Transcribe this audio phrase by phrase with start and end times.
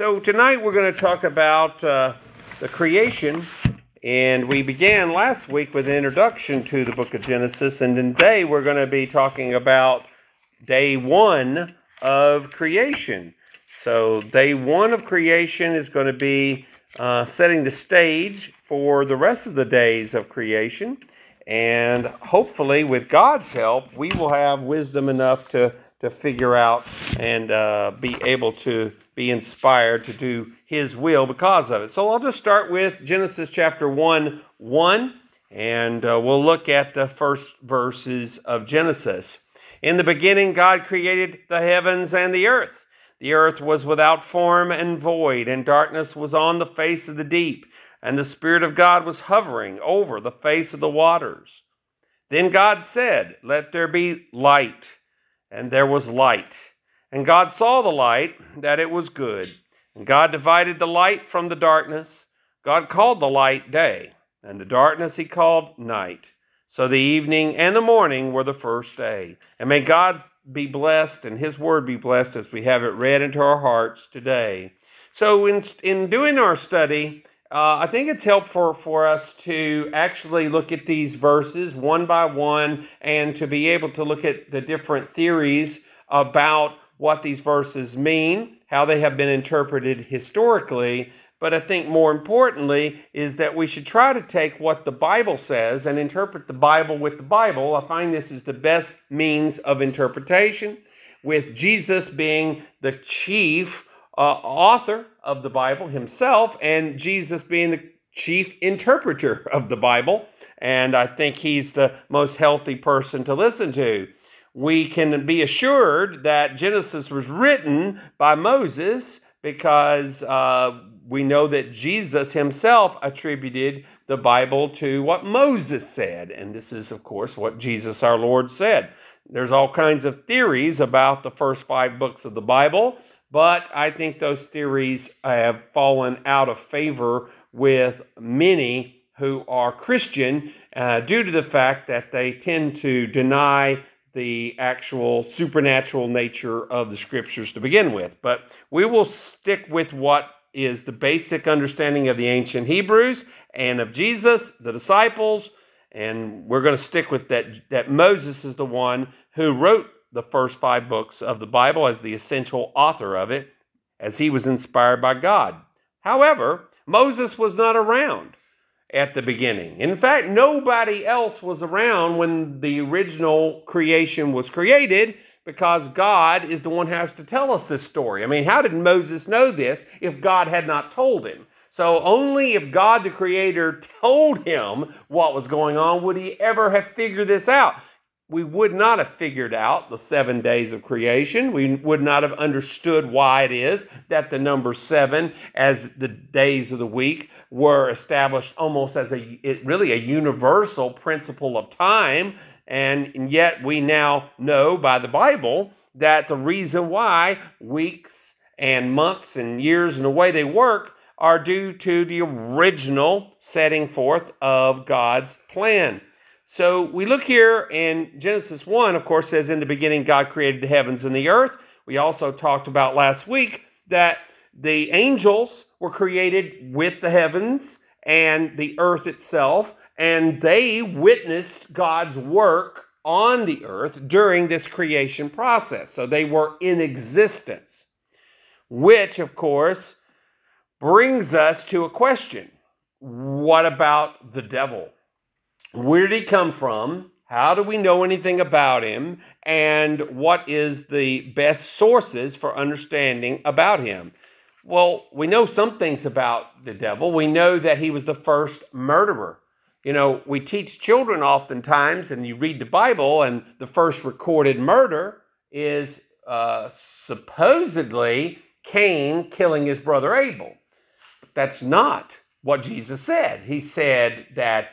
[0.00, 2.14] So, tonight we're going to talk about uh,
[2.58, 3.44] the creation,
[4.02, 8.44] and we began last week with an introduction to the book of Genesis, and today
[8.46, 10.06] we're going to be talking about
[10.64, 13.34] day one of creation.
[13.70, 16.64] So, day one of creation is going to be
[16.98, 20.96] uh, setting the stage for the rest of the days of creation,
[21.46, 26.86] and hopefully, with God's help, we will have wisdom enough to, to figure out
[27.18, 31.90] and uh, be able to be inspired to do his will because of it.
[31.90, 35.14] So I'll just start with Genesis chapter 1 1,
[35.50, 39.40] and uh, we'll look at the first verses of Genesis.
[39.82, 42.86] In the beginning, God created the heavens and the earth.
[43.18, 47.22] The earth was without form and void, and darkness was on the face of the
[47.22, 47.66] deep,
[48.02, 51.62] and the Spirit of God was hovering over the face of the waters.
[52.30, 54.86] Then God said, Let there be light,
[55.50, 56.56] and there was light.
[57.12, 59.52] And God saw the light, that it was good.
[59.94, 62.26] And God divided the light from the darkness.
[62.64, 66.32] God called the light day, and the darkness he called night.
[66.66, 69.38] So the evening and the morning were the first day.
[69.58, 73.22] And may God be blessed and his word be blessed as we have it read
[73.22, 74.74] into our hearts today.
[75.12, 80.48] So, in, in doing our study, uh, I think it's helpful for us to actually
[80.48, 84.60] look at these verses one by one and to be able to look at the
[84.60, 91.60] different theories about what these verses mean, how they have been interpreted historically, but I
[91.60, 95.98] think more importantly is that we should try to take what the Bible says and
[95.98, 97.74] interpret the Bible with the Bible.
[97.74, 100.76] I find this is the best means of interpretation,
[101.24, 107.82] with Jesus being the chief uh, author of the Bible himself and Jesus being the
[108.12, 110.26] chief interpreter of the Bible.
[110.58, 114.08] And I think he's the most healthy person to listen to
[114.54, 121.72] we can be assured that Genesis was written by Moses because uh, we know that
[121.72, 126.30] Jesus himself attributed the Bible to what Moses said.
[126.30, 128.92] And this is, of course, what Jesus our Lord said.
[129.28, 132.96] There's all kinds of theories about the first five books of the Bible,
[133.30, 140.52] but I think those theories have fallen out of favor with many who are Christian
[140.74, 146.90] uh, due to the fact that they tend to deny the actual supernatural nature of
[146.90, 148.16] the scriptures to begin with.
[148.22, 153.80] But we will stick with what is the basic understanding of the ancient Hebrews and
[153.80, 155.50] of Jesus, the disciples,
[155.92, 160.22] and we're going to stick with that that Moses is the one who wrote the
[160.22, 163.48] first 5 books of the Bible as the essential author of it
[164.00, 165.56] as he was inspired by God.
[166.00, 168.36] However, Moses was not around
[168.92, 169.80] at the beginning.
[169.80, 175.14] In fact, nobody else was around when the original creation was created
[175.44, 178.22] because God is the one who has to tell us this story.
[178.22, 181.46] I mean, how did Moses know this if God had not told him?
[181.72, 186.70] So, only if God the Creator told him what was going on would he ever
[186.70, 187.76] have figured this out
[188.30, 191.52] we would not have figured out the seven days of creation.
[191.52, 196.70] We would not have understood why it is that the number seven, as the days
[196.70, 202.36] of the week, were established almost as a really a universal principle of time.
[202.68, 209.36] And yet we now know by the Bible that the reason why weeks and months
[209.36, 214.86] and years and the way they work are due to the original setting forth of
[214.86, 216.00] God's plan.
[216.52, 220.60] So we look here in Genesis 1, of course, says, In the beginning, God created
[220.60, 221.56] the heavens and the earth.
[221.86, 224.18] We also talked about last week that
[224.52, 232.16] the angels were created with the heavens and the earth itself, and they witnessed God's
[232.16, 235.90] work on the earth during this creation process.
[235.90, 237.84] So they were in existence,
[238.68, 239.94] which, of course,
[240.80, 242.50] brings us to a question
[242.98, 244.88] What about the devil?
[245.72, 247.10] Where did he come from?
[247.26, 249.20] How do we know anything about him?
[249.44, 254.12] And what is the best sources for understanding about him?
[254.64, 257.12] Well, we know some things about the devil.
[257.12, 259.38] We know that he was the first murderer.
[259.84, 264.58] You know, we teach children oftentimes, and you read the Bible, and the first recorded
[264.58, 270.56] murder is uh, supposedly Cain killing his brother Abel.
[271.32, 273.44] That's not what Jesus said.
[273.44, 274.70] He said that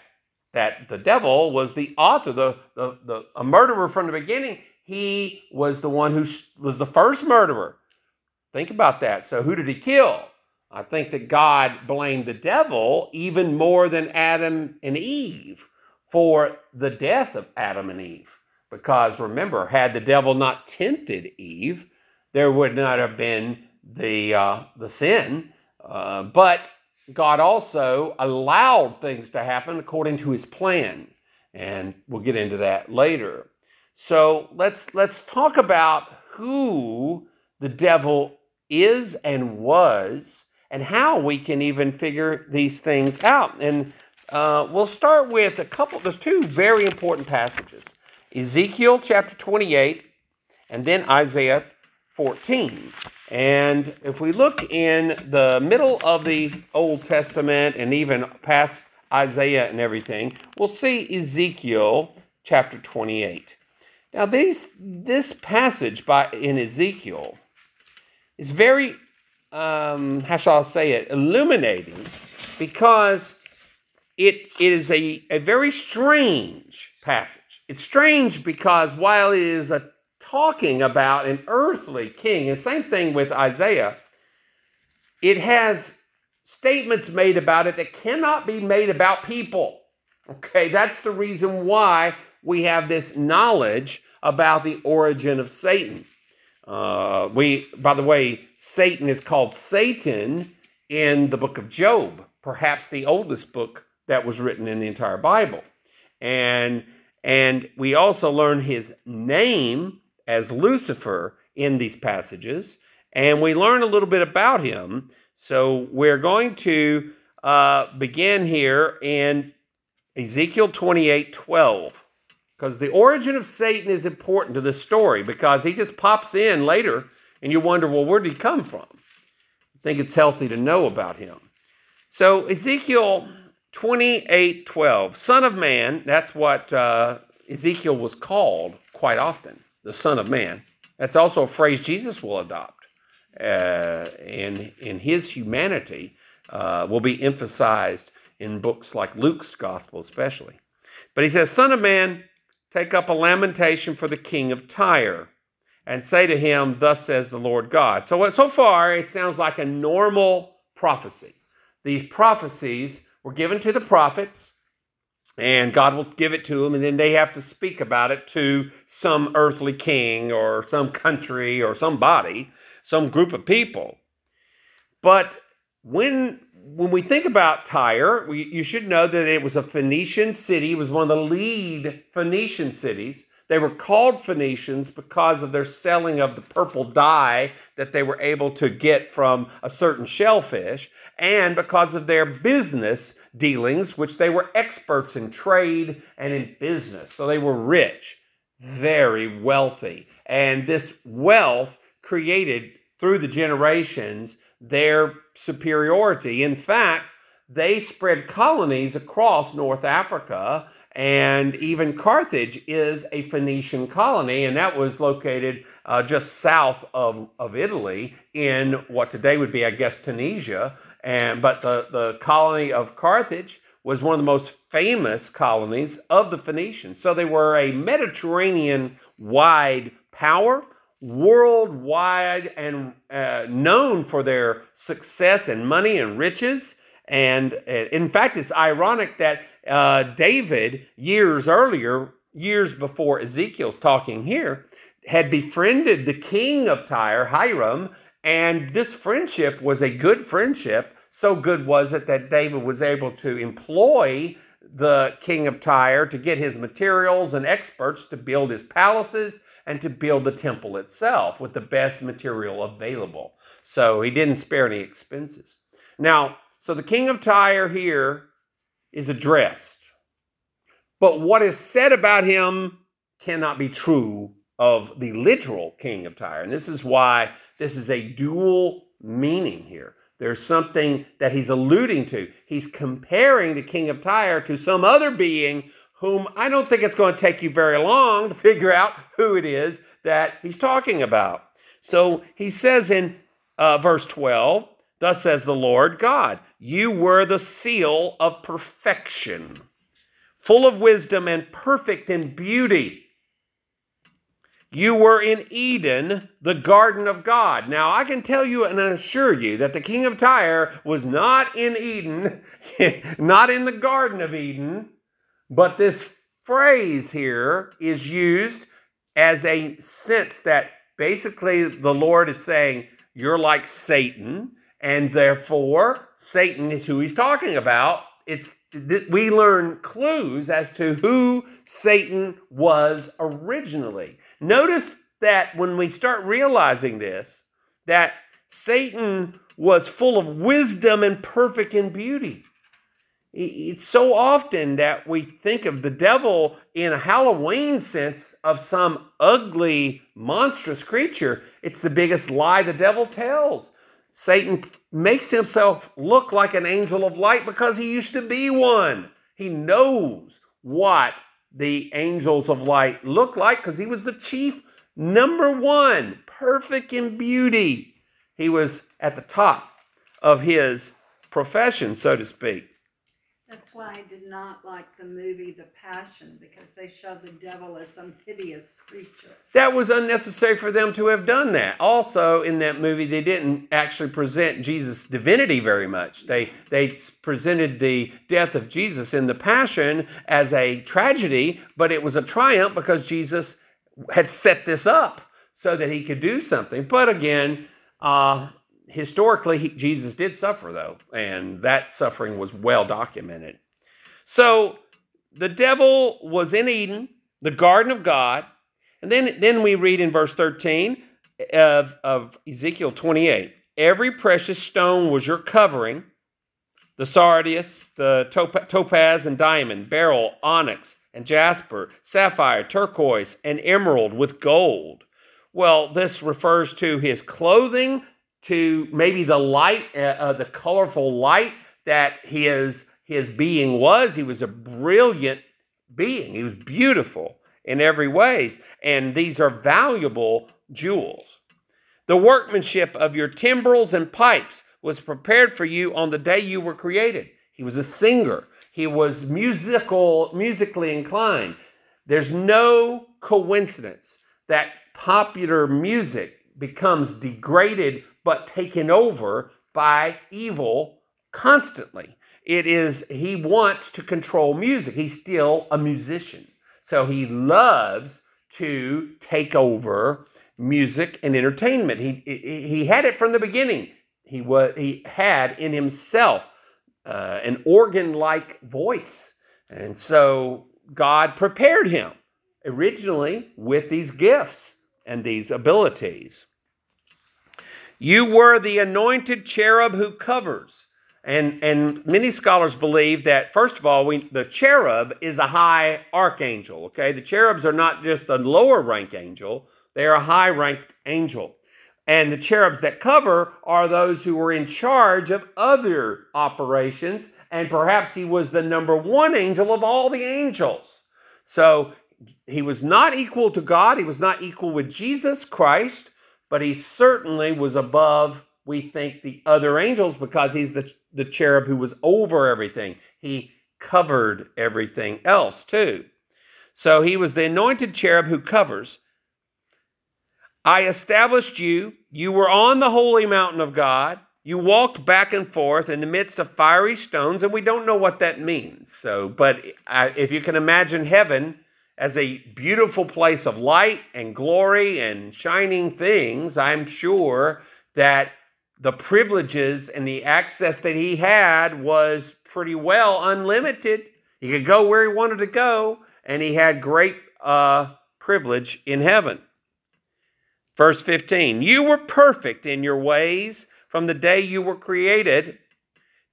[0.53, 4.59] that the devil was the author, the, the, the a murderer from the beginning.
[4.83, 6.25] He was the one who
[6.57, 7.77] was the first murderer.
[8.53, 9.25] Think about that.
[9.25, 10.23] So who did he kill?
[10.71, 15.65] I think that God blamed the devil even more than Adam and Eve
[16.09, 18.29] for the death of Adam and Eve.
[18.69, 21.89] Because remember, had the devil not tempted Eve,
[22.33, 25.53] there would not have been the uh, the sin,
[25.83, 26.67] uh, but
[27.13, 31.07] God also allowed things to happen according to His plan,
[31.53, 33.49] and we'll get into that later.
[33.95, 37.27] So let's let's talk about who
[37.59, 38.37] the devil
[38.69, 43.61] is and was, and how we can even figure these things out.
[43.61, 43.93] And
[44.29, 45.99] uh, we'll start with a couple.
[45.99, 47.85] There's two very important passages:
[48.35, 50.03] Ezekiel chapter 28,
[50.69, 51.63] and then Isaiah
[52.09, 52.91] 14.
[53.29, 59.69] And if we look in the middle of the Old Testament and even past Isaiah
[59.69, 63.57] and everything, we'll see Ezekiel chapter 28.
[64.13, 67.37] Now, these, this passage by, in Ezekiel
[68.37, 68.95] is very,
[69.51, 72.05] um, how shall I say it, illuminating
[72.57, 73.35] because
[74.17, 77.63] it, it is a, a very strange passage.
[77.67, 79.89] It's strange because while it is a
[80.29, 83.97] talking about an earthly king, and same thing with Isaiah,
[85.21, 85.97] it has
[86.43, 89.79] statements made about it that cannot be made about people.
[90.29, 96.05] Okay, that's the reason why we have this knowledge about the origin of Satan.
[96.67, 100.53] Uh, we, by the way, Satan is called Satan
[100.89, 105.17] in the book of Job, perhaps the oldest book that was written in the entire
[105.17, 105.63] Bible.
[106.19, 106.83] And
[107.23, 112.77] and we also learn his name as Lucifer in these passages,
[113.13, 115.09] and we learn a little bit about him.
[115.35, 117.11] So we're going to
[117.43, 119.53] uh, begin here in
[120.15, 122.03] Ezekiel 28 12.
[122.57, 126.65] Because the origin of Satan is important to this story because he just pops in
[126.65, 127.05] later
[127.41, 128.87] and you wonder, well, where did he come from?
[128.95, 131.39] I think it's healthy to know about him.
[132.09, 133.27] So, Ezekiel
[133.73, 140.19] 28 12, Son of Man, that's what uh, Ezekiel was called quite often, the Son
[140.19, 140.63] of Man.
[140.99, 142.85] That's also a phrase Jesus will adopt.
[143.39, 146.17] Uh, in, in his humanity
[146.49, 150.59] uh, will be emphasized in books like Luke's Gospel, especially.
[151.15, 152.25] But he says, Son of Man,
[152.71, 155.29] take up a lamentation for the king of Tyre
[155.85, 158.07] and say to him, Thus says the Lord God.
[158.07, 161.35] So, so far, it sounds like a normal prophecy.
[161.85, 164.51] These prophecies were given to the prophets,
[165.37, 168.27] and God will give it to them, and then they have to speak about it
[168.29, 172.49] to some earthly king or some country or somebody,
[172.83, 173.97] some group of people.
[175.01, 175.37] But
[175.83, 180.35] when when we think about Tyre, we, you should know that it was a Phoenician
[180.35, 180.73] city.
[180.73, 183.27] It was one of the lead Phoenician cities.
[183.47, 188.19] They were called Phoenicians because of their selling of the purple dye that they were
[188.19, 194.29] able to get from a certain shellfish, and because of their business dealings, which they
[194.29, 197.13] were experts in trade and in business.
[197.13, 198.17] So they were rich,
[198.59, 200.07] very wealthy.
[200.25, 206.43] And this wealth created through the generations their superiority.
[206.43, 207.11] In fact,
[207.49, 214.75] they spread colonies across North Africa, and even Carthage is a Phoenician colony, and that
[214.75, 220.01] was located uh, just south of, of Italy in what today would be, I guess,
[220.01, 220.77] Tunisia.
[221.07, 226.31] And, but the, the colony of Carthage was one of the most famous colonies of
[226.31, 226.99] the Phoenicians.
[226.99, 230.65] So they were a Mediterranean wide power
[230.99, 236.75] worldwide and uh, known for their success and money and riches.
[237.05, 244.25] And uh, in fact, it's ironic that uh, David, years earlier, years before Ezekiel's talking
[244.25, 244.65] here,
[245.05, 247.91] had befriended the king of Tyre, Hiram,
[248.25, 250.95] and this friendship was a good friendship.
[251.19, 256.15] So good was it that David was able to employ the king of Tyre to
[256.15, 261.39] get his materials and experts to build his palaces and to build the temple itself
[261.39, 263.33] with the best material available.
[263.63, 265.61] So he didn't spare any expenses.
[265.97, 268.25] Now, so the king of Tyre here
[268.93, 269.79] is addressed.
[270.99, 272.77] But what is said about him
[273.19, 276.43] cannot be true of the literal king of Tyre.
[276.43, 279.95] And this is why this is a dual meaning here.
[280.19, 282.31] There's something that he's alluding to.
[282.45, 285.69] He's comparing the king of Tyre to some other being
[285.99, 289.35] whom I don't think it's going to take you very long to figure out who
[289.35, 291.43] it is that he's talking about.
[291.81, 293.17] So he says in
[293.57, 294.67] uh, verse 12,
[294.99, 299.57] Thus says the Lord God, you were the seal of perfection,
[300.39, 303.06] full of wisdom and perfect in beauty.
[304.71, 307.69] You were in Eden, the garden of God.
[307.69, 311.55] Now, I can tell you and assure you that the king of Tyre was not
[311.55, 312.41] in Eden,
[313.17, 314.89] not in the garden of Eden,
[315.49, 316.09] but this
[316.43, 318.65] phrase here is used
[319.15, 326.71] as a sense that basically the Lord is saying, you're like Satan, and therefore Satan
[326.71, 328.03] is who he's talking about.
[328.25, 328.51] It's
[329.09, 334.17] we learn clues as to who Satan was originally.
[334.39, 337.41] Notice that when we start realizing this,
[337.85, 338.13] that
[338.49, 342.43] Satan was full of wisdom and perfect in beauty.
[343.33, 349.09] It's so often that we think of the devil in a Halloween sense of some
[349.19, 351.43] ugly, monstrous creature.
[351.61, 353.71] It's the biggest lie the devil tells.
[354.11, 359.11] Satan makes himself look like an angel of light because he used to be one.
[359.35, 361.13] He knows what
[361.53, 364.61] the angels of light look like because he was the chief
[364.95, 367.95] number one, perfect in beauty.
[368.35, 369.71] He was at the top
[370.21, 370.91] of his
[371.29, 372.69] profession, so to speak.
[373.49, 377.77] That's why I did not like the movie The Passion because they show the devil
[377.77, 379.29] as some hideous creature.
[379.53, 381.79] That was unnecessary for them to have done that.
[381.79, 386.27] Also, in that movie, they didn't actually present Jesus' divinity very much.
[386.27, 392.03] They they presented the death of Jesus in the Passion as a tragedy, but it
[392.03, 393.55] was a triumph because Jesus
[394.11, 395.21] had set this up
[395.53, 396.83] so that he could do something.
[396.83, 397.67] But again,
[398.01, 398.49] uh,
[398.87, 403.59] historically, Jesus did suffer, though, and that suffering was well documented.
[404.25, 404.79] So
[405.35, 407.09] the devil was in Eden,
[407.41, 408.45] the garden of God,
[409.01, 411.01] and then, then we read in verse 13
[411.53, 416.03] of, of Ezekiel 28 every precious stone was your covering
[416.97, 418.27] the sardius, the
[418.67, 425.03] topaz and diamond, beryl, onyx, and jasper, sapphire, turquoise, and emerald with gold.
[425.53, 428.03] Well, this refers to his clothing,
[428.47, 431.53] to maybe the light, uh, uh, the colorful light
[431.85, 434.15] that his his being was.
[434.15, 435.41] He was a brilliant
[435.93, 436.33] being.
[436.33, 441.25] He was beautiful in every ways, and these are valuable jewels.
[442.07, 446.61] The workmanship of your timbrels and pipes was prepared for you on the day you
[446.61, 447.27] were created.
[447.51, 448.45] He was a singer.
[448.71, 451.57] He was musical, musically inclined.
[452.05, 460.99] There's no coincidence that popular music becomes degraded but taken over by evil
[461.31, 462.17] constantly.
[462.43, 464.95] It is, he wants to control music.
[464.95, 466.49] He's still a musician.
[466.81, 468.23] So he loves
[468.57, 472.01] to take over music and entertainment.
[472.01, 472.21] He,
[472.67, 473.91] he had it from the beginning.
[474.23, 476.43] He, was, he had in himself
[477.05, 479.35] uh, an organ like voice.
[479.69, 482.11] And so God prepared him
[482.65, 486.45] originally with these gifts and these abilities.
[487.99, 490.87] You were the anointed cherub who covers.
[491.23, 496.05] And, and many scholars believe that, first of all, we, the cherub is a high
[496.13, 496.85] archangel.
[496.85, 500.93] Okay, the cherubs are not just a lower rank angel, they are a high ranked
[501.05, 501.55] angel.
[502.05, 507.33] And the cherubs that cover are those who were in charge of other operations.
[507.51, 511.01] And perhaps he was the number one angel of all the angels.
[511.45, 511.91] So
[512.45, 516.09] he was not equal to God, he was not equal with Jesus Christ
[516.49, 521.65] but he certainly was above, we think, the other angels because he's the, the cherub
[521.65, 522.95] who was over everything.
[523.19, 526.05] He covered everything else too.
[526.73, 528.99] So he was the anointed cherub who covers.
[530.63, 531.93] I established you.
[532.11, 534.19] You were on the holy mountain of God.
[534.43, 537.97] You walked back and forth in the midst of fiery stones, and we don't know
[537.97, 538.93] what that means.
[538.93, 541.59] So, but uh, if you can imagine heaven,
[541.97, 547.63] as a beautiful place of light and glory and shining things, I'm sure
[547.95, 548.31] that
[548.79, 554.03] the privileges and the access that he had was pretty well unlimited.
[554.39, 559.01] He could go where he wanted to go, and he had great uh, privilege in
[559.01, 559.41] heaven.
[560.75, 565.57] Verse 15 You were perfect in your ways from the day you were created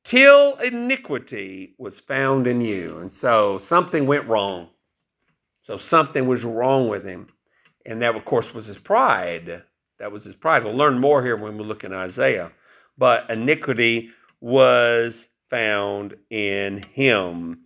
[0.02, 2.98] till iniquity was found in you.
[2.98, 4.68] And so something went wrong.
[5.64, 7.28] So something was wrong with him.
[7.84, 9.64] And that, of course, was his pride.
[9.98, 10.64] That was his pride.
[10.64, 12.52] We'll learn more here when we look in Isaiah.
[12.96, 17.64] But iniquity was found in him.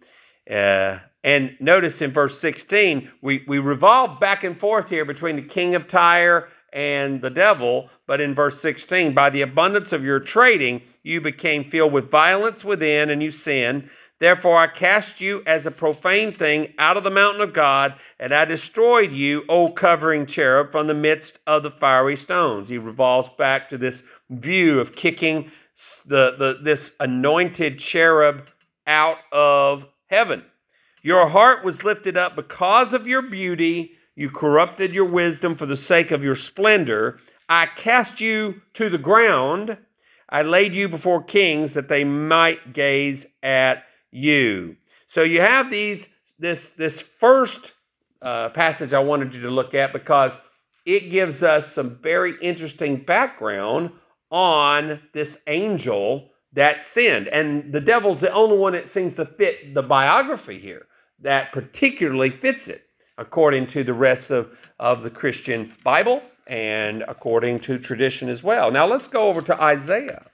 [0.49, 5.43] Uh, and notice in verse 16, we, we revolve back and forth here between the
[5.43, 7.91] king of Tyre and the devil.
[8.07, 12.65] But in verse 16, by the abundance of your trading, you became filled with violence
[12.65, 13.91] within and you sinned.
[14.21, 18.35] Therefore, I cast you as a profane thing out of the mountain of God, and
[18.35, 22.69] I destroyed you, O covering cherub, from the midst of the fiery stones.
[22.69, 25.53] He revolves back to this view of kicking
[26.05, 28.51] the, the, this anointed cherub
[28.87, 30.45] out of heaven.
[31.03, 33.93] Your heart was lifted up because of your beauty.
[34.17, 37.21] You corrupted your wisdom for the sake of your splendor.
[37.49, 39.79] I cast you to the ground.
[40.29, 44.77] I laid you before kings that they might gaze at you.
[45.07, 47.73] So you have these this this first
[48.23, 50.39] uh, passage I wanted you to look at because
[50.85, 53.91] it gives us some very interesting background
[54.31, 57.29] on this angel that sinned.
[57.29, 60.87] And the devil's the only one that seems to fit the biography here,
[61.21, 62.85] that particularly fits it,
[63.19, 68.71] according to the rest of, of the Christian Bible and according to tradition as well.
[68.71, 70.25] Now let's go over to Isaiah,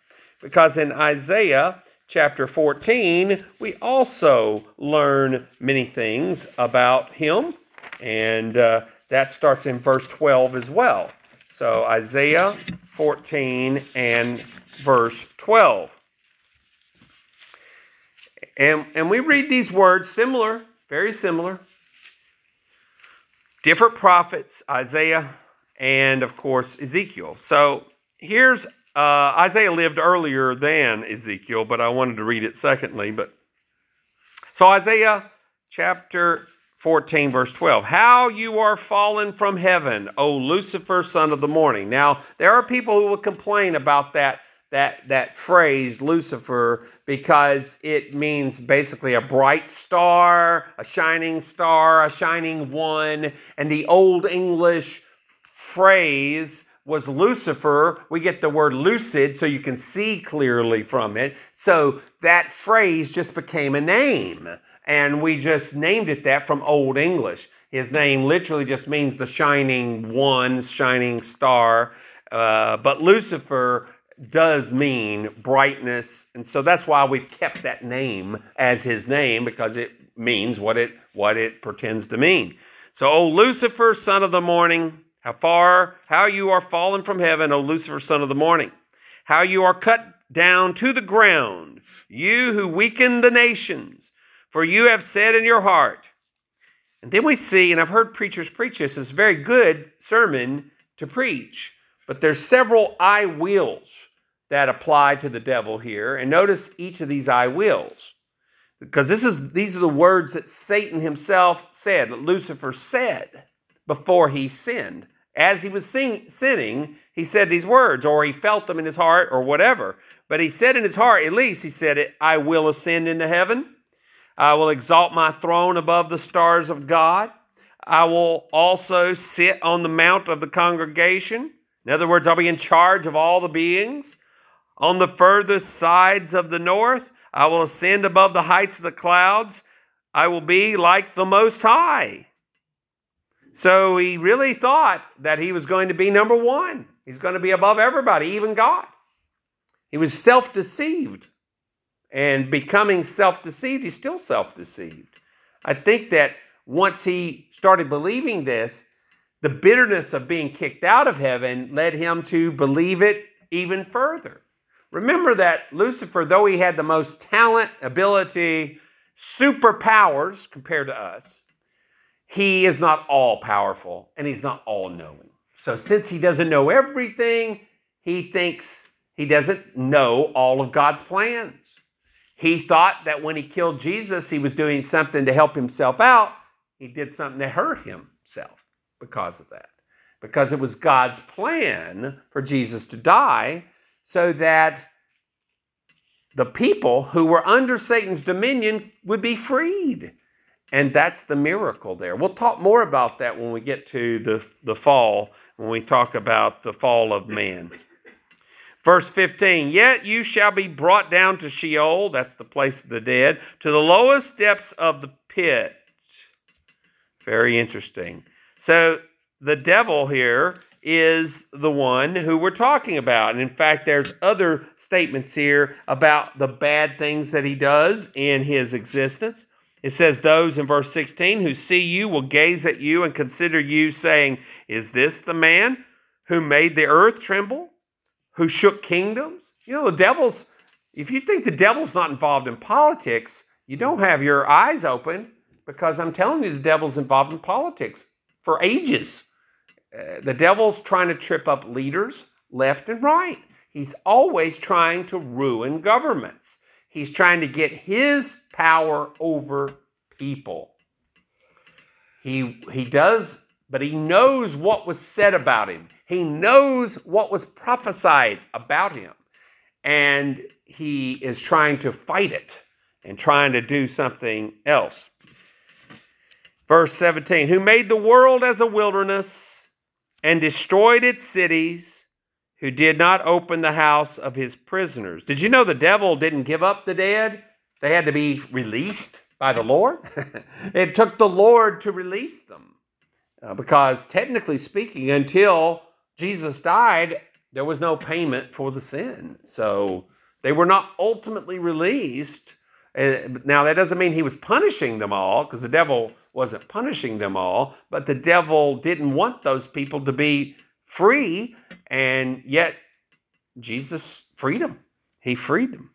[0.40, 1.82] because in Isaiah
[2.14, 7.52] chapter 14, we also learn many things about him,
[8.00, 11.10] and uh, that starts in verse 12 as well.
[11.50, 12.56] So Isaiah
[12.92, 14.40] 14 and
[14.76, 15.90] verse 12.
[18.56, 21.58] And, and we read these words similar, very similar.
[23.64, 25.34] Different prophets, Isaiah
[25.80, 27.34] and of course Ezekiel.
[27.40, 27.86] So
[28.18, 33.10] here's uh, Isaiah lived earlier than Ezekiel, but I wanted to read it secondly.
[33.10, 33.34] But
[34.52, 35.30] so Isaiah
[35.68, 36.46] chapter
[36.76, 37.84] 14, verse 12.
[37.84, 41.88] How you are fallen from heaven, O Lucifer, son of the morning.
[41.88, 48.14] Now, there are people who will complain about that, that, that phrase, Lucifer, because it
[48.14, 53.32] means basically a bright star, a shining star, a shining one.
[53.56, 55.02] And the Old English
[55.40, 58.04] phrase was Lucifer.
[58.10, 61.36] We get the word lucid so you can see clearly from it.
[61.54, 64.48] So that phrase just became a name.
[64.86, 67.48] And we just named it that from Old English.
[67.70, 71.92] His name literally just means the shining one, shining star.
[72.30, 73.88] Uh, but Lucifer
[74.30, 76.26] does mean brightness.
[76.34, 80.76] And so that's why we've kept that name as his name because it means what
[80.76, 82.56] it, what it pretends to mean.
[82.92, 87.50] So, O Lucifer, son of the morning, how far, how you are fallen from heaven,
[87.50, 88.70] O Lucifer, son of the morning.
[89.24, 94.12] How you are cut down to the ground, you who weaken the nations.
[94.50, 96.10] For you have said in your heart.
[97.02, 100.70] And then we see, and I've heard preachers preach this, it's a very good sermon
[100.98, 101.72] to preach,
[102.06, 103.88] but there's several I wills
[104.50, 106.16] that apply to the devil here.
[106.16, 108.12] And notice each of these I wills.
[108.78, 113.44] Because this is these are the words that Satan himself said, that Lucifer said
[113.86, 118.66] before he sinned as he was sing, sinning, he said these words, or he felt
[118.66, 119.96] them in his heart, or whatever.
[120.28, 123.28] But he said in his heart, at least he said it, I will ascend into
[123.28, 123.74] heaven.
[124.36, 127.30] I will exalt my throne above the stars of God.
[127.86, 131.52] I will also sit on the mount of the congregation.
[131.84, 134.16] In other words, I'll be in charge of all the beings.
[134.78, 138.92] On the furthest sides of the north, I will ascend above the heights of the
[138.92, 139.62] clouds.
[140.12, 142.28] I will be like the Most High.
[143.54, 146.88] So he really thought that he was going to be number one.
[147.06, 148.86] He's going to be above everybody, even God.
[149.92, 151.28] He was self deceived.
[152.10, 155.20] And becoming self deceived, he's still self deceived.
[155.64, 156.32] I think that
[156.66, 158.86] once he started believing this,
[159.40, 164.40] the bitterness of being kicked out of heaven led him to believe it even further.
[164.90, 168.78] Remember that Lucifer, though he had the most talent, ability,
[169.16, 171.40] superpowers compared to us,
[172.34, 175.30] he is not all powerful and he's not all knowing.
[175.62, 177.60] So, since he doesn't know everything,
[178.02, 181.54] he thinks he doesn't know all of God's plans.
[182.34, 186.32] He thought that when he killed Jesus, he was doing something to help himself out.
[186.76, 188.64] He did something to hurt himself
[188.98, 189.68] because of that.
[190.20, 193.64] Because it was God's plan for Jesus to die
[194.02, 194.88] so that
[196.34, 200.14] the people who were under Satan's dominion would be freed.
[200.72, 202.16] And that's the miracle there.
[202.16, 206.14] We'll talk more about that when we get to the, the fall, when we talk
[206.14, 207.70] about the fall of man.
[208.84, 213.00] Verse 15, yet you shall be brought down to Sheol, that's the place of the
[213.00, 215.74] dead, to the lowest depths of the pit.
[217.24, 218.24] Very interesting.
[218.58, 219.00] So
[219.40, 223.30] the devil here is the one who we're talking about.
[223.30, 228.44] And in fact, there's other statements here about the bad things that he does in
[228.44, 229.46] his existence.
[229.84, 233.60] It says, Those in verse 16 who see you will gaze at you and consider
[233.60, 235.84] you, saying, Is this the man
[236.28, 237.68] who made the earth tremble,
[238.36, 239.52] who shook kingdoms?
[239.66, 240.46] You know, the devil's,
[240.94, 245.32] if you think the devil's not involved in politics, you don't have your eyes open
[245.66, 248.06] because I'm telling you, the devil's involved in politics
[248.40, 249.24] for ages.
[249.94, 253.42] Uh, the devil's trying to trip up leaders left and right.
[253.68, 256.56] He's always trying to ruin governments.
[256.94, 259.74] He's trying to get his power over
[260.16, 260.70] people.
[262.22, 265.88] He, he does but he knows what was said about him.
[266.06, 269.12] He knows what was prophesied about him.
[269.82, 272.52] And he is trying to fight it
[273.02, 275.10] and trying to do something else.
[276.68, 279.68] Verse 17 Who made the world as a wilderness
[280.22, 282.03] and destroyed its cities,
[282.64, 285.26] who did not open the house of his prisoners.
[285.26, 287.44] Did you know the devil didn't give up the dead?
[287.82, 289.98] They had to be released by the Lord.
[290.72, 292.76] it took the Lord to release them.
[293.42, 295.82] Uh, because technically speaking, until
[296.16, 297.20] Jesus died,
[297.52, 299.36] there was no payment for the sin.
[299.44, 300.06] So
[300.40, 302.54] they were not ultimately released.
[302.96, 307.18] Uh, now, that doesn't mean he was punishing them all, because the devil wasn't punishing
[307.18, 312.76] them all, but the devil didn't want those people to be free, and yet
[313.58, 314.80] Jesus freed them.
[315.20, 315.90] He freed them.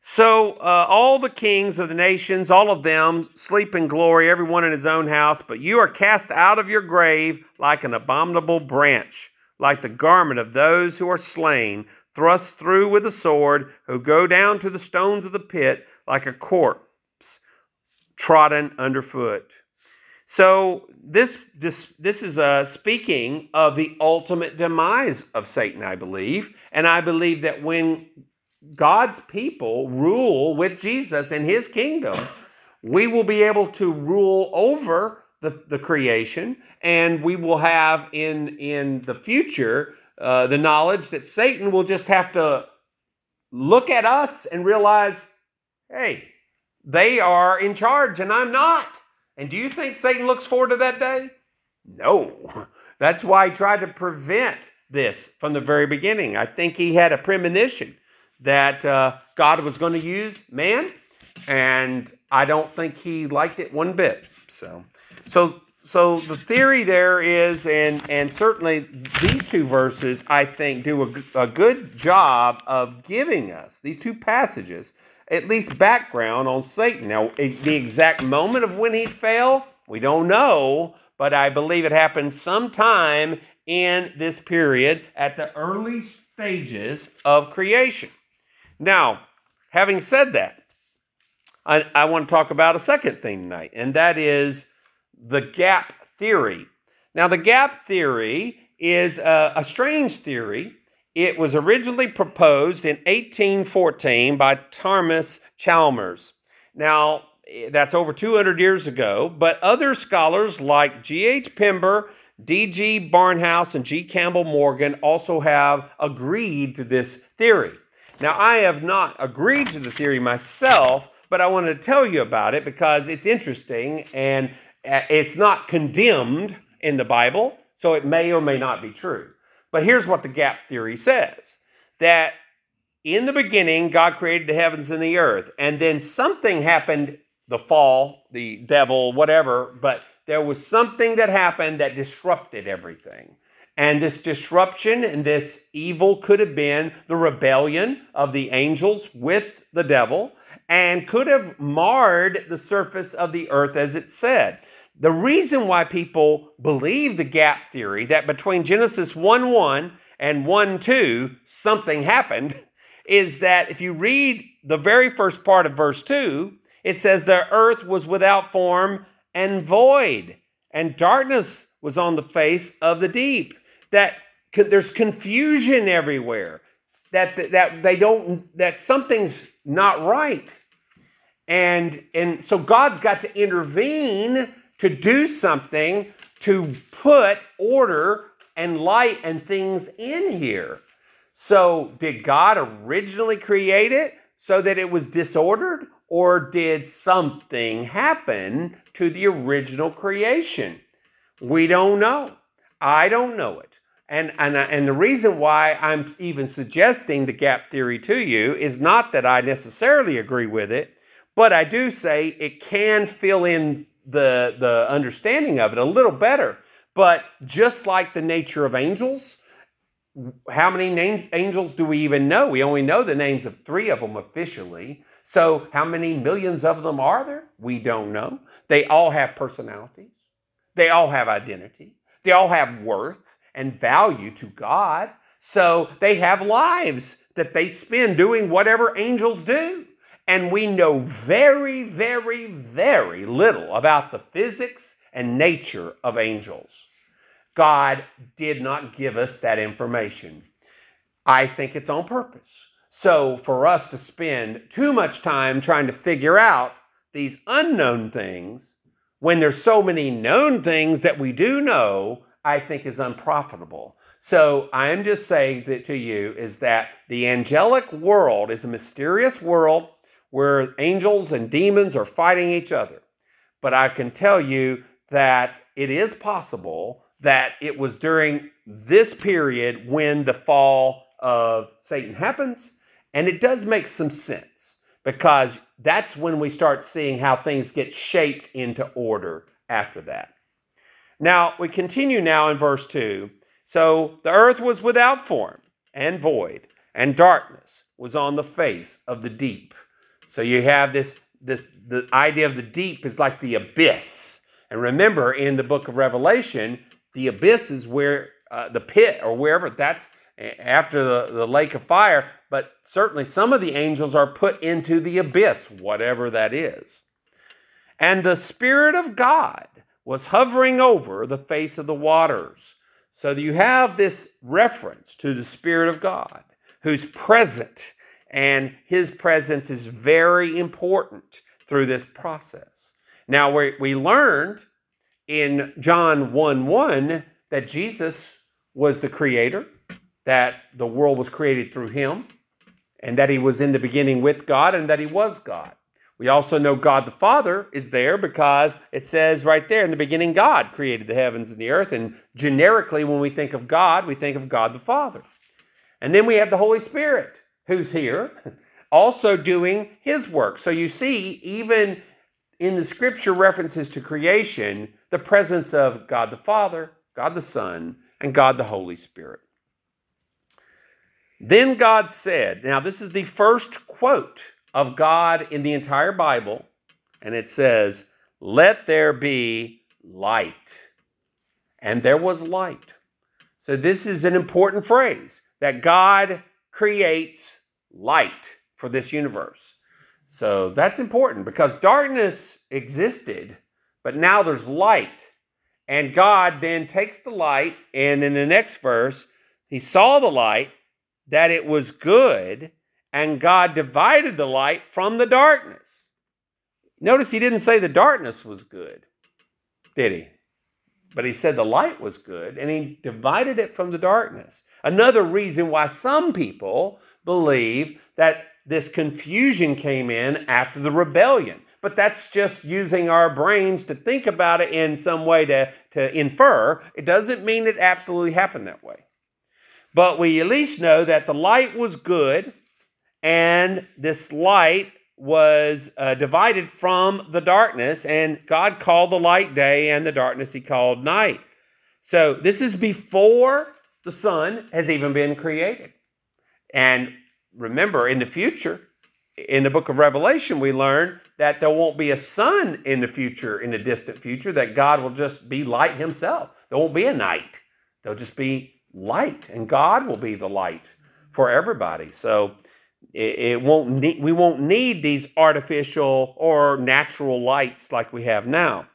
[0.00, 4.62] So uh, all the kings of the nations, all of them, sleep in glory, everyone
[4.62, 5.42] in his own house.
[5.42, 10.38] But you are cast out of your grave like an abominable branch, like the garment
[10.38, 14.78] of those who are slain, thrust through with a sword, who go down to the
[14.78, 17.40] stones of the pit like a corpse
[18.16, 19.52] trodden underfoot.
[20.26, 26.54] So this this this is uh, speaking of the ultimate demise of Satan, I believe,
[26.72, 28.06] and I believe that when
[28.74, 32.26] God's people rule with Jesus in his kingdom,
[32.82, 38.56] we will be able to rule over the, the creation, and we will have in,
[38.58, 42.66] in the future uh, the knowledge that Satan will just have to
[43.52, 45.30] look at us and realize,
[45.90, 46.28] hey,
[46.84, 48.86] they are in charge and I'm not.
[49.36, 51.30] And do you think Satan looks forward to that day?
[51.84, 52.66] No.
[52.98, 54.58] That's why he tried to prevent
[54.90, 56.36] this from the very beginning.
[56.36, 57.96] I think he had a premonition
[58.40, 60.90] that uh, God was going to use man,
[61.46, 64.28] and I don't think he liked it one bit.
[64.48, 64.84] So,
[65.26, 68.86] so, so the theory there is, and and certainly
[69.20, 74.14] these two verses, I think, do a, a good job of giving us these two
[74.14, 74.92] passages
[75.30, 77.08] at least background on Satan.
[77.08, 81.92] Now, the exact moment of when he fell, we don't know, but I believe it
[81.92, 88.10] happened sometime in this period at the early stages of creation.
[88.78, 89.20] Now,
[89.70, 90.62] having said that,
[91.64, 94.68] I, I want to talk about a second thing tonight, and that is
[95.18, 96.66] the gap theory.
[97.14, 100.76] Now, the gap theory is a, a strange theory.
[101.16, 106.34] It was originally proposed in 1814 by Thomas Chalmers.
[106.74, 107.22] Now,
[107.70, 111.56] that's over 200 years ago, but other scholars like G.H.
[111.56, 112.10] Pember,
[112.44, 113.08] D.G.
[113.10, 114.04] Barnhouse, and G.
[114.04, 117.72] Campbell Morgan also have agreed to this theory.
[118.20, 122.20] Now, I have not agreed to the theory myself, but I wanted to tell you
[122.20, 124.50] about it because it's interesting and
[124.86, 129.30] uh, it's not condemned in the Bible, so it may or may not be true.
[129.76, 131.58] But here's what the gap theory says
[131.98, 132.32] that
[133.04, 137.58] in the beginning, God created the heavens and the earth, and then something happened the
[137.58, 143.36] fall, the devil, whatever, but there was something that happened that disrupted everything.
[143.76, 149.62] And this disruption and this evil could have been the rebellion of the angels with
[149.74, 150.32] the devil
[150.70, 154.58] and could have marred the surface of the earth as it said.
[154.98, 160.78] The reason why people believe the gap theory that between Genesis 1 1 and 1
[160.78, 162.54] 2 something happened
[163.06, 167.48] is that if you read the very first part of verse 2, it says the
[167.50, 170.38] earth was without form and void,
[170.70, 173.54] and darkness was on the face of the deep
[173.90, 174.14] that
[174.54, 176.62] there's confusion everywhere,
[177.12, 180.48] that, that they don't, that something's not right.
[181.46, 189.18] And, and so God's got to intervene to do something to put order and light
[189.22, 190.80] and things in here.
[191.32, 198.76] So, did God originally create it so that it was disordered, or did something happen
[198.94, 200.80] to the original creation?
[201.40, 202.36] We don't know.
[202.80, 203.78] I don't know it.
[204.08, 208.54] And, and, uh, and the reason why I'm even suggesting the gap theory to you
[208.54, 210.94] is not that I necessarily agree with it,
[211.34, 216.12] but I do say it can fill in the, the understanding of it a little
[216.12, 216.58] better.
[216.94, 219.38] But just like the nature of angels,
[220.48, 222.48] how many names, angels do we even know?
[222.48, 225.04] We only know the names of three of them officially.
[225.24, 227.44] So, how many millions of them are there?
[227.58, 228.38] We don't know.
[228.68, 230.12] They all have personalities,
[230.74, 235.10] they all have identity, they all have worth and value to God.
[235.40, 239.85] So they have lives that they spend doing whatever angels do.
[240.28, 246.70] And we know very, very, very little about the physics and nature of angels.
[247.54, 248.04] God
[248.36, 250.44] did not give us that information.
[251.24, 252.42] I think it's on purpose.
[252.90, 256.72] So, for us to spend too much time trying to figure out
[257.12, 258.76] these unknown things
[259.18, 263.96] when there's so many known things that we do know, I think is unprofitable.
[264.20, 268.68] So, I am just saying that to you is that the angelic world is a
[268.68, 269.88] mysterious world
[270.30, 273.02] where angels and demons are fighting each other.
[273.62, 279.88] But I can tell you that it is possible that it was during this period
[279.88, 282.72] when the fall of Satan happens.
[283.14, 287.92] And it does make some sense because that's when we start seeing how things get
[287.92, 290.34] shaped into order after that.
[291.18, 293.30] Now, we continue now in verse 2.
[293.64, 295.60] So the earth was without form
[295.94, 299.74] and void, and darkness was on the face of the deep.
[300.26, 304.40] So you have this, this the idea of the deep is like the abyss.
[304.70, 306.80] And remember, in the book of Revelation,
[307.14, 310.08] the abyss is where uh, the pit or wherever that's
[310.38, 315.00] after the, the lake of fire, but certainly some of the angels are put into
[315.00, 317.02] the abyss, whatever that is.
[317.98, 319.68] And the Spirit of God
[320.04, 322.74] was hovering over the face of the waters.
[323.10, 326.44] So you have this reference to the Spirit of God
[326.82, 327.94] who's present,
[328.36, 332.92] and his presence is very important through this process.
[333.26, 334.60] Now, we, we learned
[335.26, 338.34] in John 1 1 that Jesus
[338.74, 339.66] was the creator,
[340.26, 342.26] that the world was created through him,
[343.00, 345.72] and that he was in the beginning with God, and that he was God.
[346.18, 349.96] We also know God the Father is there because it says right there in the
[349.96, 351.92] beginning, God created the heavens and the earth.
[351.92, 355.22] And generically, when we think of God, we think of God the Father.
[356.02, 357.35] And then we have the Holy Spirit
[357.66, 358.32] who's here,
[358.92, 360.58] also doing his work.
[360.58, 362.02] So you see, even
[362.58, 367.96] in the scripture references to creation, the presence of God the Father, God the Son,
[368.20, 369.40] and God the Holy Spirit.
[371.38, 374.40] Then God said, now this is the first quote
[374.72, 376.66] of God in the entire Bible,
[377.22, 378.06] and it says,
[378.40, 380.54] Let there be light.
[381.78, 382.94] And there was light.
[383.58, 386.42] So this is an important phrase that God
[386.76, 389.76] creates light for this universe.
[390.26, 393.56] So that's important because darkness existed,
[394.04, 395.08] but now there's light.
[395.88, 399.26] And God then takes the light, and in the next verse,
[399.68, 400.70] he saw the light,
[401.26, 402.72] that it was good,
[403.10, 406.08] and God divided the light from the darkness.
[407.00, 409.06] Notice he didn't say the darkness was good,
[409.94, 410.28] did he?
[411.14, 414.60] But he said the light was good, and he divided it from the darkness.
[414.86, 421.60] Another reason why some people believe that this confusion came in after the rebellion.
[421.80, 426.16] But that's just using our brains to think about it in some way to, to
[426.16, 426.80] infer.
[426.94, 429.04] It doesn't mean it absolutely happened that way.
[429.92, 432.52] But we at least know that the light was good,
[433.24, 439.90] and this light was uh, divided from the darkness, and God called the light day,
[439.90, 441.40] and the darkness he called night.
[442.02, 443.72] So this is before
[444.06, 445.92] the sun has even been created.
[446.72, 447.12] And
[447.52, 448.80] remember, in the future,
[449.36, 453.08] in the book of Revelation, we learn that there won't be a sun in the
[453.08, 456.50] future, in the distant future, that God will just be light himself.
[456.70, 457.50] There won't be a night.
[458.02, 460.86] There'll just be light, and God will be the light
[461.32, 462.12] for everybody.
[462.12, 462.54] So
[463.12, 468.46] it, it won't need, we won't need these artificial or natural lights like we have
[468.46, 468.86] now.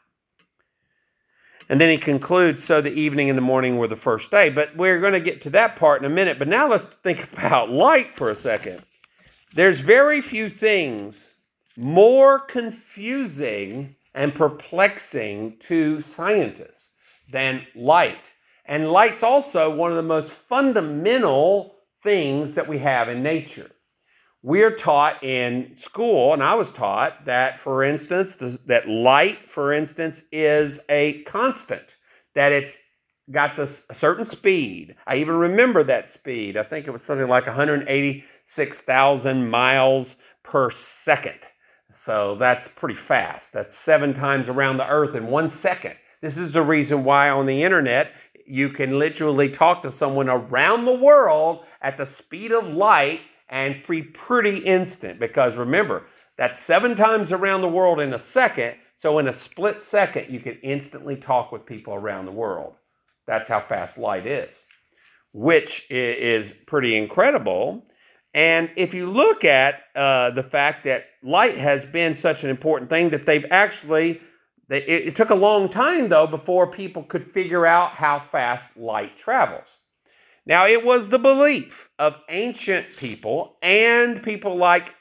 [1.72, 4.50] And then he concludes, so the evening and the morning were the first day.
[4.50, 6.38] But we're going to get to that part in a minute.
[6.38, 8.84] But now let's think about light for a second.
[9.56, 11.36] There's very few things
[11.78, 16.90] more confusing and perplexing to scientists
[17.32, 18.26] than light.
[18.66, 23.72] And light's also one of the most fundamental things that we have in nature
[24.44, 30.24] we're taught in school, and I was taught that, for instance, that light, for instance,
[30.32, 31.96] is a constant,
[32.34, 32.78] that it's
[33.30, 34.96] got this a certain speed.
[35.06, 36.58] I even remember that speed.
[36.58, 41.40] I think it was something like 186,000 miles per second.
[41.92, 43.54] So that's pretty fast.
[43.54, 45.96] That's seven times around the earth in one second.
[46.22, 48.12] This is the reason why on the internet
[48.48, 53.84] you can literally talk to someone around the world at the speed of light and
[53.88, 56.06] be pretty instant because remember,
[56.38, 58.76] that's seven times around the world in a second.
[58.96, 62.74] So, in a split second, you can instantly talk with people around the world.
[63.28, 64.64] That's how fast light is,
[65.34, 67.86] which is pretty incredible.
[68.34, 72.90] And if you look at uh, the fact that light has been such an important
[72.90, 74.22] thing that they've actually,
[74.70, 78.78] They, it, it took a long time, though, before people could figure out how fast
[78.78, 79.68] light travels.
[80.52, 84.96] Now, it was the belief of ancient people and people like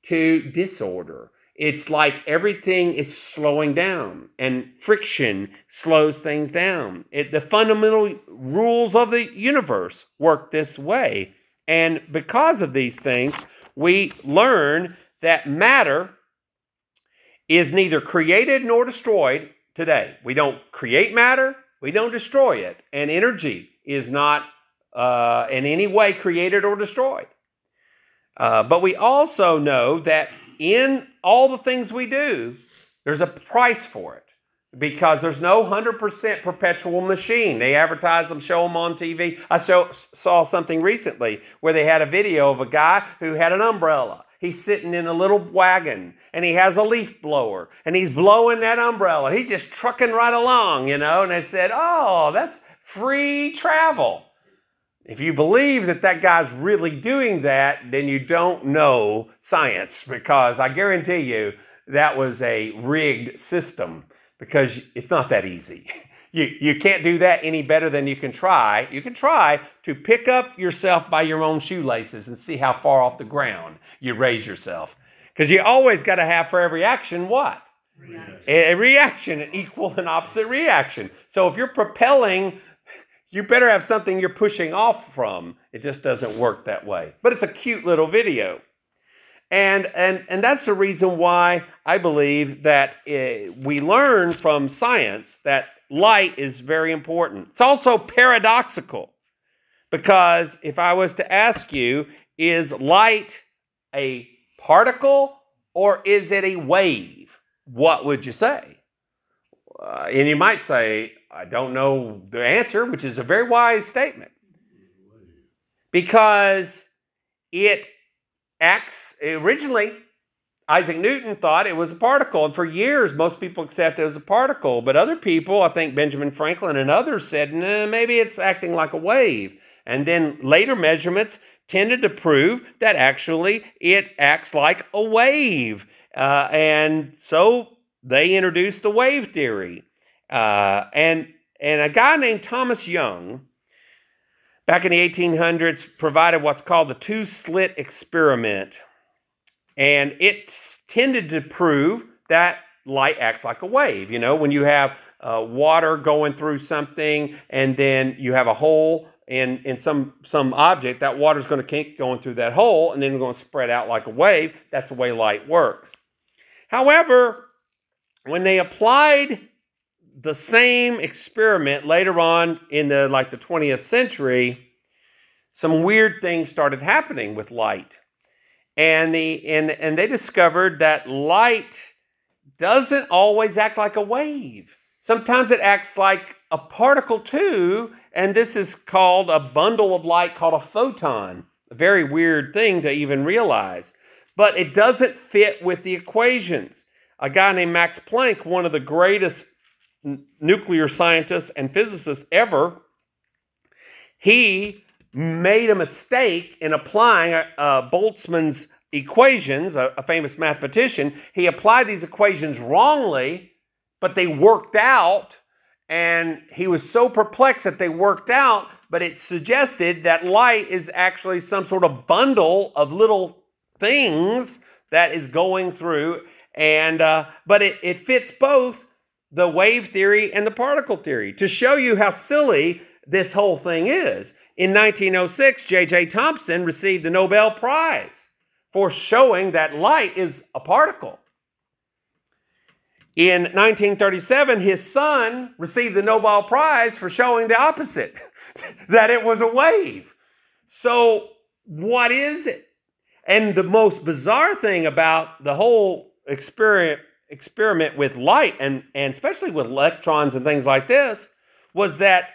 [0.06, 1.30] to disorder.
[1.54, 7.04] It's like everything is slowing down, and friction slows things down.
[7.12, 11.34] It, the fundamental rules of the universe work this way.
[11.68, 13.36] And because of these things,
[13.76, 16.14] we learn that matter
[17.46, 19.50] is neither created nor destroyed
[19.80, 20.18] today.
[20.22, 22.82] We don't create matter, we don't destroy it.
[22.92, 24.44] And energy is not
[24.92, 27.28] uh, in any way created or destroyed.
[28.36, 30.28] Uh, but we also know that
[30.58, 32.58] in all the things we do,
[33.06, 34.26] there's a price for it
[34.78, 37.58] because there's no 100% perpetual machine.
[37.58, 39.40] They advertise them, show them on TV.
[39.50, 43.62] I saw something recently where they had a video of a guy who had an
[43.62, 44.26] umbrella.
[44.40, 48.60] He's sitting in a little wagon and he has a leaf blower and he's blowing
[48.60, 49.36] that umbrella.
[49.36, 51.22] He's just trucking right along, you know.
[51.22, 54.24] And they said, Oh, that's free travel.
[55.04, 60.58] If you believe that that guy's really doing that, then you don't know science because
[60.58, 61.52] I guarantee you
[61.88, 64.04] that was a rigged system
[64.38, 65.86] because it's not that easy.
[66.32, 68.88] You, you can't do that any better than you can try.
[68.90, 73.02] You can try to pick up yourself by your own shoelaces and see how far
[73.02, 74.96] off the ground you raise yourself.
[75.32, 77.62] Because you always got to have for every action what?
[77.98, 78.40] Reaction.
[78.46, 81.10] A reaction, an equal and opposite reaction.
[81.28, 82.60] So if you're propelling
[83.30, 85.56] you better have something you're pushing off from.
[85.72, 87.14] It just doesn't work that way.
[87.22, 88.60] But it's a cute little video.
[89.52, 95.38] And, and, and that's the reason why I believe that it, we learn from science
[95.44, 97.48] that light is very important.
[97.50, 99.12] It's also paradoxical
[99.90, 102.06] because if I was to ask you,
[102.38, 103.42] is light
[103.94, 104.28] a
[104.58, 105.38] particle
[105.74, 107.40] or is it a wave?
[107.64, 108.78] What would you say?
[109.78, 113.86] Uh, and you might say, I don't know the answer, which is a very wise
[113.86, 114.30] statement.
[115.92, 116.86] Because
[117.52, 117.86] it
[118.60, 119.92] acts, originally,
[120.70, 122.44] Isaac Newton thought it was a particle.
[122.44, 124.82] And for years, most people accepted it was a particle.
[124.82, 128.92] But other people, I think Benjamin Franklin and others, said, nah, maybe it's acting like
[128.92, 129.60] a wave.
[129.84, 135.86] And then later measurements tended to prove that actually it acts like a wave.
[136.16, 139.82] Uh, and so they introduced the wave theory.
[140.30, 141.26] Uh, and,
[141.60, 143.40] and a guy named Thomas Young,
[144.68, 148.74] back in the 1800s, provided what's called the two slit experiment.
[149.80, 150.54] And it
[150.88, 154.10] tended to prove that light acts like a wave.
[154.10, 158.52] You know, when you have uh, water going through something and then you have a
[158.52, 162.52] hole in, in some, some object, that water is going to keep going through that
[162.52, 164.52] hole and then it's going to spread out like a wave.
[164.70, 165.96] That's the way light works.
[166.68, 167.46] However,
[168.26, 169.48] when they applied
[170.20, 174.58] the same experiment later on in the like the 20th century,
[175.52, 177.92] some weird things started happening with light.
[178.80, 181.78] And the and, and they discovered that light
[182.56, 184.74] doesn't always act like a wave.
[185.00, 190.34] Sometimes it acts like a particle too, and this is called a bundle of light
[190.34, 191.44] called a photon.
[191.70, 193.92] A very weird thing to even realize.
[194.34, 196.86] But it doesn't fit with the equations.
[197.18, 199.44] A guy named Max Planck, one of the greatest
[200.40, 202.80] nuclear scientists and physicists ever,
[204.16, 211.14] he made a mistake in applying uh, Boltzmann's equations, a, a famous mathematician.
[211.32, 213.52] He applied these equations wrongly,
[214.00, 215.38] but they worked out,
[215.88, 220.90] and he was so perplexed that they worked out, but it suggested that light is
[220.94, 223.42] actually some sort of bundle of little
[223.78, 226.22] things that is going through,
[226.54, 228.86] and uh, but it, it fits both
[229.32, 233.86] the wave theory and the particle theory to show you how silly this whole thing
[233.86, 234.34] is.
[234.60, 236.04] In 1906, J.J.
[236.04, 238.28] Thomson received the Nobel Prize
[238.70, 241.18] for showing that light is a particle.
[243.16, 248.20] In 1937, his son received the Nobel Prize for showing the opposite,
[248.90, 250.12] that it was a wave.
[250.66, 251.28] So,
[251.64, 252.66] what is it?
[253.26, 257.00] And the most bizarre thing about the whole experiment,
[257.30, 261.28] experiment with light, and, and especially with electrons and things like this,
[261.72, 262.28] was that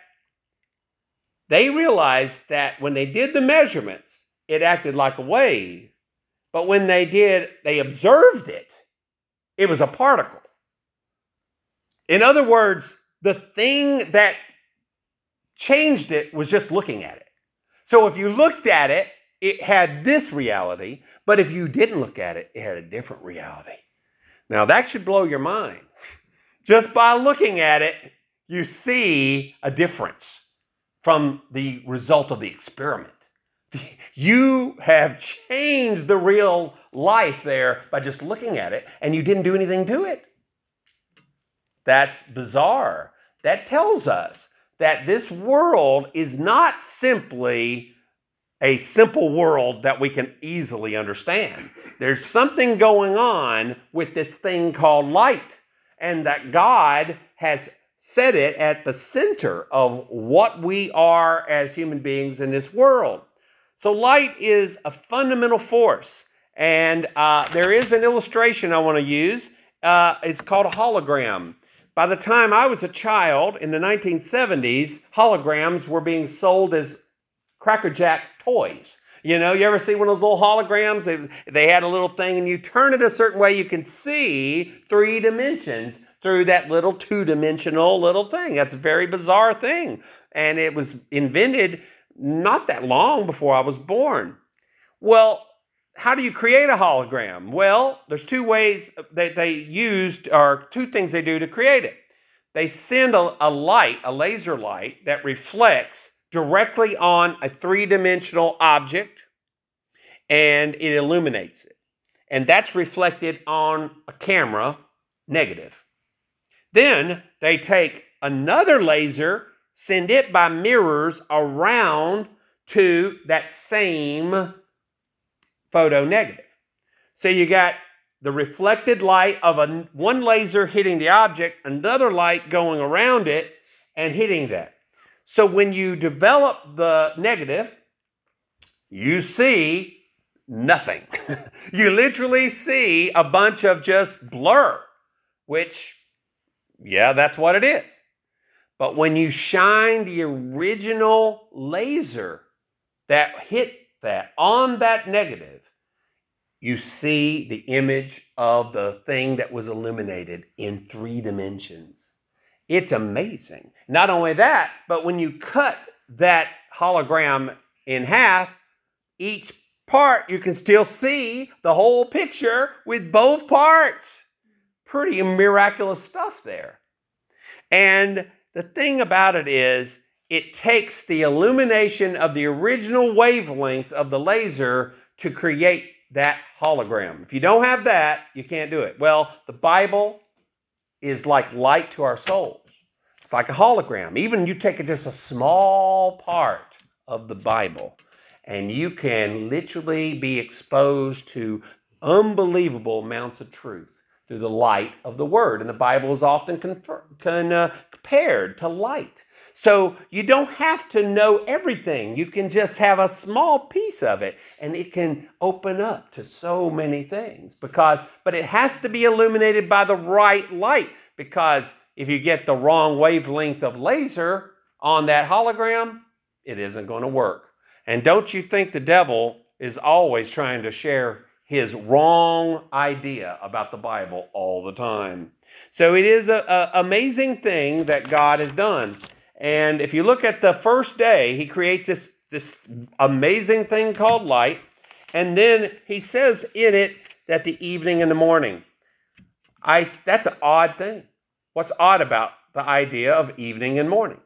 [1.50, 5.90] they realized that when they did the measurements, it acted like a wave.
[6.52, 8.72] But when they did, they observed it,
[9.58, 10.40] it was a particle.
[12.08, 14.36] In other words, the thing that
[15.56, 17.28] changed it was just looking at it.
[17.86, 19.08] So if you looked at it,
[19.42, 23.24] it had this reality, but if you didn't look at it, it had a different
[23.24, 23.72] reality.
[24.50, 25.82] Now that should blow your mind.
[26.64, 27.96] Just by looking at it,
[28.48, 30.45] you see a difference
[31.06, 33.14] from the result of the experiment.
[34.18, 39.44] You have changed the real life there by just looking at it, and you didn't
[39.44, 40.24] do anything to it.
[41.84, 43.12] That's bizarre.
[43.44, 44.50] That tells us
[44.80, 47.92] that this world is not simply
[48.62, 51.70] a simple world that we can easily understand.
[52.00, 55.58] There's something going on with this thing called light,
[56.00, 57.70] and that God has
[58.08, 63.22] set it at the center of what we are as human beings in this world.
[63.76, 66.26] So, light is a fundamental force,
[66.56, 69.52] and uh, there is an illustration I want to use.
[69.82, 71.56] Uh, it's called a hologram.
[71.96, 77.00] By the time I was a child in the 1970s, holograms were being sold as
[77.60, 78.98] Cracker Jack toys.
[79.24, 81.06] You know, you ever see one of those little holograms?
[81.06, 83.84] They, they had a little thing, and you turn it a certain way, you can
[83.84, 88.56] see three dimensions through that little two dimensional little thing.
[88.56, 90.02] That's a very bizarre thing.
[90.32, 91.84] And it was invented
[92.18, 94.36] not that long before I was born.
[95.00, 95.46] Well,
[95.94, 97.52] how do you create a hologram?
[97.52, 101.96] Well, there's two ways that they used, or two things they do to create it.
[102.56, 108.58] They send a, a light, a laser light, that reflects directly on a three dimensional
[108.60, 109.22] object
[110.28, 111.78] and it illuminates it.
[112.32, 114.80] And that's reflected on a camera,
[115.28, 115.85] negative.
[116.76, 122.28] Then they take another laser, send it by mirrors around
[122.68, 124.54] to that same
[125.72, 126.44] photo negative.
[127.14, 127.76] So you got
[128.22, 133.54] the reflected light of a, one laser hitting the object, another light going around it
[133.96, 134.74] and hitting that.
[135.24, 137.74] So when you develop the negative,
[138.90, 140.00] you see
[140.46, 141.08] nothing.
[141.72, 144.78] you literally see a bunch of just blur,
[145.46, 146.02] which
[146.84, 148.02] yeah, that's what it is.
[148.78, 152.42] But when you shine the original laser
[153.08, 155.62] that hit that on that negative,
[156.60, 162.10] you see the image of the thing that was illuminated in three dimensions.
[162.68, 163.72] It's amazing.
[163.88, 165.78] Not only that, but when you cut
[166.10, 167.56] that hologram
[167.86, 168.54] in half,
[169.20, 169.54] each
[169.88, 174.25] part you can still see the whole picture with both parts
[174.96, 176.80] pretty miraculous stuff there.
[177.70, 184.10] And the thing about it is, it takes the illumination of the original wavelength of
[184.10, 187.24] the laser to create that hologram.
[187.24, 188.98] If you don't have that, you can't do it.
[188.98, 190.22] Well, the Bible
[191.02, 192.62] is like light to our souls.
[193.22, 194.18] It's like a hologram.
[194.18, 196.74] Even you take just a small part
[197.06, 197.98] of the Bible,
[198.46, 201.62] and you can literally be exposed to
[202.02, 203.90] unbelievable amounts of truth
[204.28, 205.62] through the light of the word.
[205.62, 209.24] And the Bible is often confer- con, uh, compared to light.
[209.58, 212.18] So you don't have to know everything.
[212.18, 216.26] You can just have a small piece of it and it can open up to
[216.26, 221.74] so many things because but it has to be illuminated by the right light because
[221.96, 224.52] if you get the wrong wavelength of laser
[224.82, 226.02] on that hologram,
[226.44, 227.44] it isn't going to work.
[227.88, 233.72] And don't you think the devil is always trying to share his wrong idea about
[233.72, 235.32] the Bible all the time.
[235.72, 236.44] So it is an
[236.74, 238.98] amazing thing that God has done.
[239.38, 242.58] And if you look at the first day, he creates this, this
[243.00, 244.60] amazing thing called light.
[245.14, 248.64] And then he says in it that the evening and the morning.
[249.62, 251.04] I that's an odd thing.
[251.54, 254.20] What's odd about the idea of evening and morning?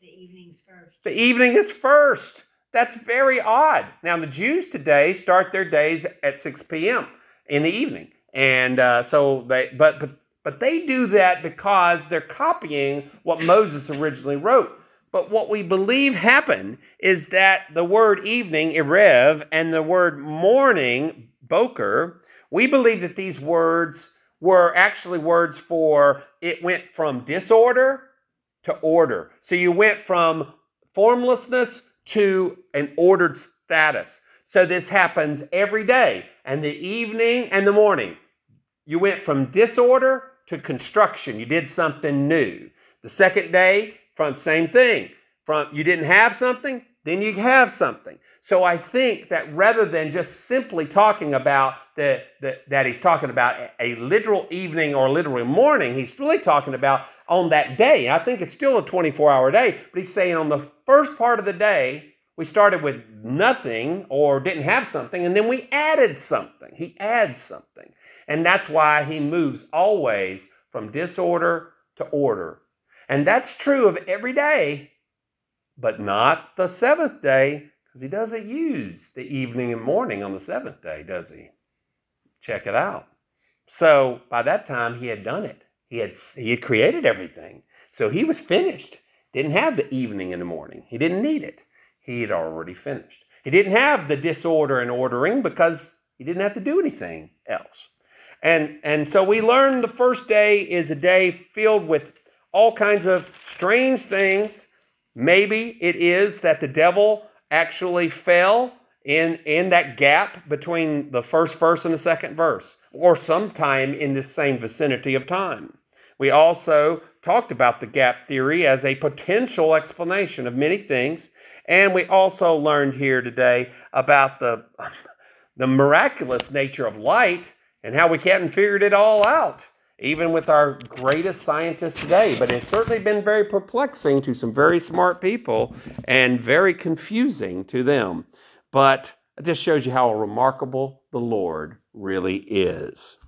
[0.00, 0.96] The evenings first.
[1.04, 2.44] The evening is first.
[2.76, 3.86] That's very odd.
[4.02, 7.08] Now, the Jews today start their days at 6 p.m.
[7.46, 8.08] in the evening.
[8.34, 10.10] And uh, so they, but, but,
[10.44, 14.78] but they do that because they're copying what Moses originally wrote.
[15.10, 21.28] But what we believe happened is that the word evening, erev, and the word morning,
[21.40, 22.20] boker,
[22.50, 28.02] we believe that these words were actually words for it went from disorder
[28.64, 29.30] to order.
[29.40, 30.52] So you went from
[30.92, 34.20] formlessness to an ordered status.
[34.44, 38.16] So this happens every day, and the evening and the morning.
[38.84, 41.40] You went from disorder to construction.
[41.40, 42.70] You did something new.
[43.02, 45.10] The second day, from same thing.
[45.44, 48.18] From you didn't have something, then you have something.
[48.40, 53.30] So I think that rather than just simply talking about the, the, that he's talking
[53.30, 58.10] about a literal evening or literal morning, he's really talking about on that day.
[58.10, 61.38] I think it's still a 24 hour day, but he's saying on the first part
[61.38, 66.18] of the day, we started with nothing or didn't have something, and then we added
[66.18, 66.72] something.
[66.74, 67.92] He adds something.
[68.28, 72.62] And that's why he moves always from disorder to order.
[73.08, 74.90] And that's true of every day,
[75.78, 80.40] but not the seventh day, because he doesn't use the evening and morning on the
[80.40, 81.50] seventh day, does he?
[82.40, 83.06] Check it out.
[83.66, 85.62] So by that time, he had done it.
[85.88, 87.62] He had, he had created everything.
[87.90, 88.98] So he was finished.
[89.32, 90.84] Didn't have the evening and the morning.
[90.88, 91.60] He didn't need it.
[92.00, 93.24] He had already finished.
[93.44, 97.88] He didn't have the disorder and ordering because he didn't have to do anything else.
[98.42, 102.12] And, and so we learned the first day is a day filled with
[102.52, 104.66] all kinds of strange things.
[105.18, 111.58] Maybe it is that the devil actually fell in, in that gap between the first
[111.58, 115.78] verse and the second verse, or sometime in the same vicinity of time.
[116.18, 121.30] We also talked about the gap theory as a potential explanation of many things,
[121.66, 124.66] and we also learned here today about the,
[125.56, 129.66] the miraculous nature of light and how we hadn't figured it all out,
[129.98, 132.36] even with our greatest scientists today.
[132.38, 135.74] But it's certainly been very perplexing to some very smart people
[136.04, 138.26] and very confusing to them.
[138.72, 143.15] But it just shows you how remarkable the Lord really is.